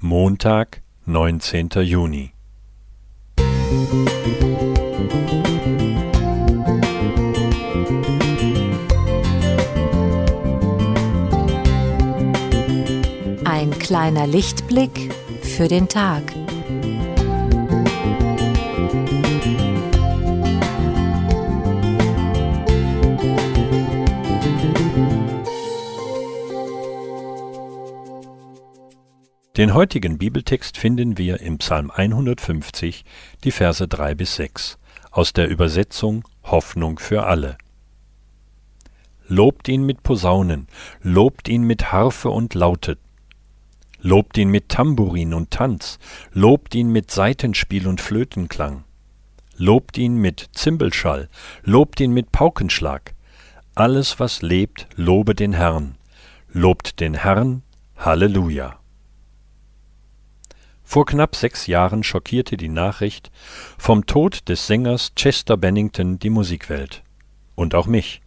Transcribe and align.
Montag, 0.00 0.82
neunzehnter 1.06 1.82
Juni. 1.82 2.30
Ein 13.44 13.76
kleiner 13.80 14.28
Lichtblick 14.28 15.12
für 15.42 15.66
den 15.66 15.88
Tag. 15.88 16.22
Den 29.58 29.74
heutigen 29.74 30.18
Bibeltext 30.18 30.78
finden 30.78 31.18
wir 31.18 31.40
im 31.40 31.58
Psalm 31.58 31.90
150, 31.90 33.04
die 33.42 33.50
Verse 33.50 33.88
3 33.88 34.14
bis 34.14 34.36
6, 34.36 34.78
aus 35.10 35.32
der 35.32 35.48
Übersetzung 35.48 36.22
Hoffnung 36.44 37.00
für 37.00 37.26
alle. 37.26 37.58
Lobt 39.26 39.66
ihn 39.66 39.84
mit 39.84 40.04
Posaunen, 40.04 40.68
lobt 41.02 41.48
ihn 41.48 41.64
mit 41.64 41.90
Harfe 41.90 42.30
und 42.30 42.54
Laute, 42.54 42.98
lobt 44.00 44.38
ihn 44.38 44.48
mit 44.48 44.68
Tambourin 44.68 45.34
und 45.34 45.50
Tanz, 45.50 45.98
lobt 46.30 46.76
ihn 46.76 46.92
mit 46.92 47.10
Saitenspiel 47.10 47.88
und 47.88 48.00
Flötenklang, 48.00 48.84
lobt 49.56 49.98
ihn 49.98 50.18
mit 50.18 50.50
Zimbelschall, 50.52 51.28
lobt 51.64 51.98
ihn 51.98 52.12
mit 52.12 52.30
Paukenschlag. 52.30 53.12
Alles, 53.74 54.20
was 54.20 54.40
lebt, 54.40 54.86
lobe 54.94 55.34
den 55.34 55.52
Herrn. 55.52 55.96
Lobt 56.52 57.00
den 57.00 57.14
Herrn, 57.14 57.64
Halleluja. 57.96 58.77
Vor 60.90 61.04
knapp 61.04 61.36
sechs 61.36 61.66
Jahren 61.66 62.02
schockierte 62.02 62.56
die 62.56 62.70
Nachricht 62.70 63.30
vom 63.76 64.06
Tod 64.06 64.48
des 64.48 64.66
Sängers 64.66 65.14
Chester 65.14 65.58
Bennington 65.58 66.18
die 66.18 66.30
Musikwelt. 66.30 67.02
Und 67.54 67.74
auch 67.74 67.86
mich. 67.86 68.22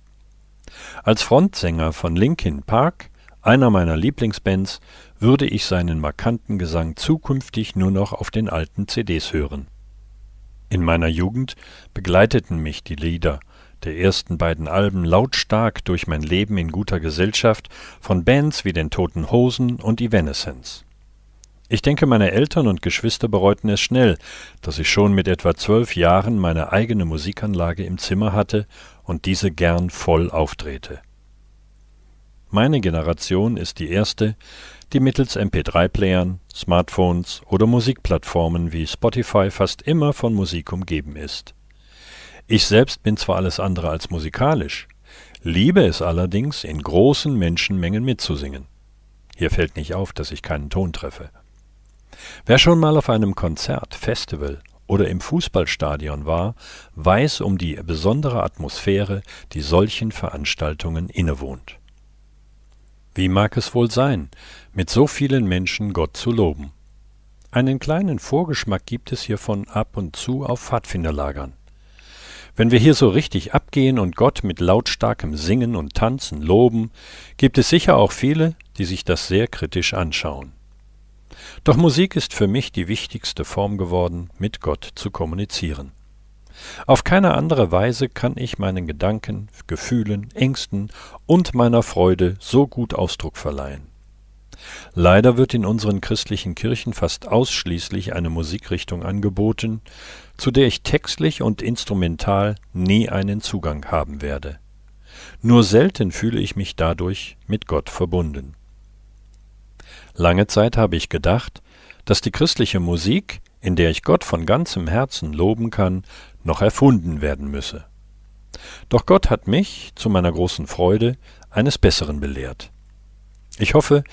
Als 1.01 1.23
Frontsänger 1.23 1.91
von 1.91 2.15
Linkin 2.15 2.61
Park, 2.61 3.09
einer 3.41 3.71
meiner 3.71 3.97
Lieblingsbands, 3.97 4.79
würde 5.19 5.47
ich 5.47 5.65
seinen 5.65 5.99
markanten 5.99 6.59
Gesang 6.59 6.95
zukünftig 6.95 7.75
nur 7.75 7.89
noch 7.89 8.13
auf 8.13 8.29
den 8.29 8.47
alten 8.47 8.87
CDs 8.87 9.33
hören. 9.33 9.65
In 10.69 10.83
meiner 10.83 11.07
Jugend 11.07 11.55
begleiteten 11.95 12.59
mich 12.59 12.83
die 12.83 12.95
Lieder 12.95 13.39
der 13.85 13.97
ersten 13.97 14.37
beiden 14.37 14.67
Alben 14.67 15.03
lautstark 15.03 15.83
durch 15.83 16.05
mein 16.05 16.21
Leben 16.21 16.59
in 16.59 16.71
guter 16.71 16.99
Gesellschaft 16.99 17.69
von 17.99 18.23
Bands 18.23 18.65
wie 18.65 18.73
den 18.73 18.91
Toten 18.91 19.31
Hosen 19.31 19.77
und 19.77 19.99
Evanescence. 19.99 20.85
Ich 21.73 21.81
denke, 21.81 22.05
meine 22.05 22.31
Eltern 22.31 22.67
und 22.67 22.81
Geschwister 22.81 23.29
bereuten 23.29 23.69
es 23.69 23.79
schnell, 23.79 24.17
dass 24.61 24.77
ich 24.77 24.89
schon 24.89 25.13
mit 25.13 25.29
etwa 25.29 25.55
zwölf 25.55 25.95
Jahren 25.95 26.37
meine 26.37 26.73
eigene 26.73 27.05
Musikanlage 27.05 27.85
im 27.85 27.97
Zimmer 27.97 28.33
hatte 28.33 28.67
und 29.03 29.23
diese 29.23 29.51
gern 29.51 29.89
voll 29.89 30.29
aufdrehte. 30.29 30.99
Meine 32.49 32.81
Generation 32.81 33.55
ist 33.55 33.79
die 33.79 33.89
erste, 33.89 34.35
die 34.91 34.99
mittels 34.99 35.37
MP3-Playern, 35.37 36.41
Smartphones 36.53 37.41
oder 37.45 37.67
Musikplattformen 37.67 38.73
wie 38.73 38.85
Spotify 38.85 39.49
fast 39.49 39.81
immer 39.81 40.11
von 40.11 40.33
Musik 40.33 40.73
umgeben 40.73 41.15
ist. 41.15 41.55
Ich 42.47 42.65
selbst 42.65 43.01
bin 43.01 43.15
zwar 43.15 43.37
alles 43.37 43.61
andere 43.61 43.87
als 43.87 44.09
musikalisch, 44.09 44.89
liebe 45.41 45.85
es 45.85 46.01
allerdings, 46.01 46.65
in 46.65 46.81
großen 46.81 47.33
Menschenmengen 47.33 48.03
mitzusingen. 48.03 48.65
Hier 49.37 49.51
fällt 49.51 49.77
nicht 49.77 49.93
auf, 49.93 50.11
dass 50.11 50.33
ich 50.33 50.41
keinen 50.41 50.69
Ton 50.69 50.91
treffe. 50.91 51.29
Wer 52.45 52.57
schon 52.57 52.79
mal 52.79 52.97
auf 52.97 53.09
einem 53.09 53.35
Konzert, 53.35 53.95
Festival 53.95 54.61
oder 54.87 55.07
im 55.07 55.21
Fußballstadion 55.21 56.25
war, 56.25 56.55
weiß 56.95 57.41
um 57.41 57.57
die 57.57 57.75
besondere 57.75 58.43
Atmosphäre, 58.43 59.21
die 59.53 59.61
solchen 59.61 60.11
Veranstaltungen 60.11 61.09
innewohnt. 61.09 61.77
Wie 63.13 63.29
mag 63.29 63.57
es 63.57 63.75
wohl 63.75 63.91
sein, 63.91 64.29
mit 64.73 64.89
so 64.89 65.07
vielen 65.07 65.45
Menschen 65.45 65.93
Gott 65.93 66.15
zu 66.15 66.31
loben? 66.31 66.71
Einen 67.51 67.79
kleinen 67.79 68.19
Vorgeschmack 68.19 68.85
gibt 68.85 69.11
es 69.11 69.21
hiervon 69.21 69.67
ab 69.67 69.97
und 69.97 70.15
zu 70.15 70.45
auf 70.45 70.61
Pfadfinderlagern. 70.61 71.53
Wenn 72.55 72.71
wir 72.71 72.79
hier 72.79 72.93
so 72.93 73.09
richtig 73.09 73.53
abgehen 73.53 73.99
und 73.99 74.15
Gott 74.15 74.43
mit 74.43 74.59
lautstarkem 74.59 75.35
Singen 75.35 75.75
und 75.75 75.93
Tanzen 75.93 76.41
loben, 76.41 76.91
gibt 77.37 77.57
es 77.57 77.69
sicher 77.69 77.97
auch 77.97 78.11
viele, 78.11 78.55
die 78.77 78.85
sich 78.85 79.03
das 79.03 79.27
sehr 79.27 79.47
kritisch 79.47 79.93
anschauen. 79.93 80.53
Doch 81.63 81.77
Musik 81.77 82.15
ist 82.15 82.33
für 82.33 82.47
mich 82.47 82.71
die 82.71 82.87
wichtigste 82.87 83.45
Form 83.45 83.77
geworden, 83.77 84.29
mit 84.37 84.61
Gott 84.61 84.89
zu 84.95 85.11
kommunizieren. 85.11 85.91
Auf 86.85 87.03
keine 87.03 87.33
andere 87.33 87.71
Weise 87.71 88.09
kann 88.09 88.33
ich 88.35 88.59
meinen 88.59 88.87
Gedanken, 88.87 89.47
Gefühlen, 89.67 90.29
Ängsten 90.33 90.89
und 91.25 91.53
meiner 91.53 91.83
Freude 91.83 92.35
so 92.39 92.67
gut 92.67 92.93
Ausdruck 92.93 93.37
verleihen. 93.37 93.87
Leider 94.93 95.37
wird 95.37 95.53
in 95.53 95.65
unseren 95.65 96.01
christlichen 96.01 96.53
Kirchen 96.55 96.93
fast 96.93 97.27
ausschließlich 97.27 98.13
eine 98.13 98.29
Musikrichtung 98.29 99.03
angeboten, 99.03 99.81
zu 100.37 100.51
der 100.51 100.67
ich 100.67 100.83
textlich 100.83 101.41
und 101.41 101.61
instrumental 101.61 102.55
nie 102.73 103.09
einen 103.09 103.41
Zugang 103.41 103.85
haben 103.85 104.21
werde. 104.21 104.59
Nur 105.41 105.63
selten 105.63 106.11
fühle 106.11 106.39
ich 106.39 106.55
mich 106.55 106.75
dadurch 106.75 107.37
mit 107.47 107.67
Gott 107.67 107.89
verbunden. 107.89 108.55
Lange 110.15 110.47
Zeit 110.47 110.77
habe 110.77 110.95
ich 110.95 111.09
gedacht, 111.09 111.61
dass 112.05 112.21
die 112.21 112.31
christliche 112.31 112.79
Musik, 112.79 113.41
in 113.59 113.75
der 113.75 113.89
ich 113.89 114.03
Gott 114.03 114.23
von 114.23 114.45
ganzem 114.45 114.87
Herzen 114.87 115.33
loben 115.33 115.69
kann, 115.69 116.03
noch 116.43 116.61
erfunden 116.61 117.21
werden 117.21 117.49
müsse. 117.49 117.85
Doch 118.89 119.05
Gott 119.05 119.29
hat 119.29 119.47
mich, 119.47 119.91
zu 119.95 120.09
meiner 120.09 120.31
großen 120.31 120.67
Freude, 120.67 121.17
eines 121.49 121.77
Besseren 121.77 122.19
belehrt. 122.19 122.71
Ich 123.57 123.73
hoffe, 123.73 124.03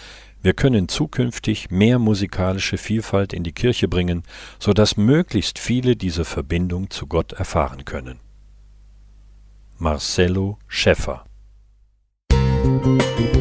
wir 0.40 0.54
können 0.54 0.88
zukünftig 0.88 1.70
mehr 1.70 1.98
musikalische 1.98 2.78
Vielfalt 2.78 3.32
in 3.32 3.42
die 3.42 3.52
Kirche 3.52 3.88
bringen, 3.88 4.22
so 4.58 4.72
dass 4.72 4.96
möglichst 4.96 5.58
viele 5.58 5.96
diese 5.96 6.24
Verbindung 6.24 6.90
zu 6.90 7.06
Gott 7.06 7.32
erfahren 7.32 7.84
können. 7.84 8.20
Marcello 9.78 10.58
Schäffer 10.66 11.24
Musik 12.30 13.37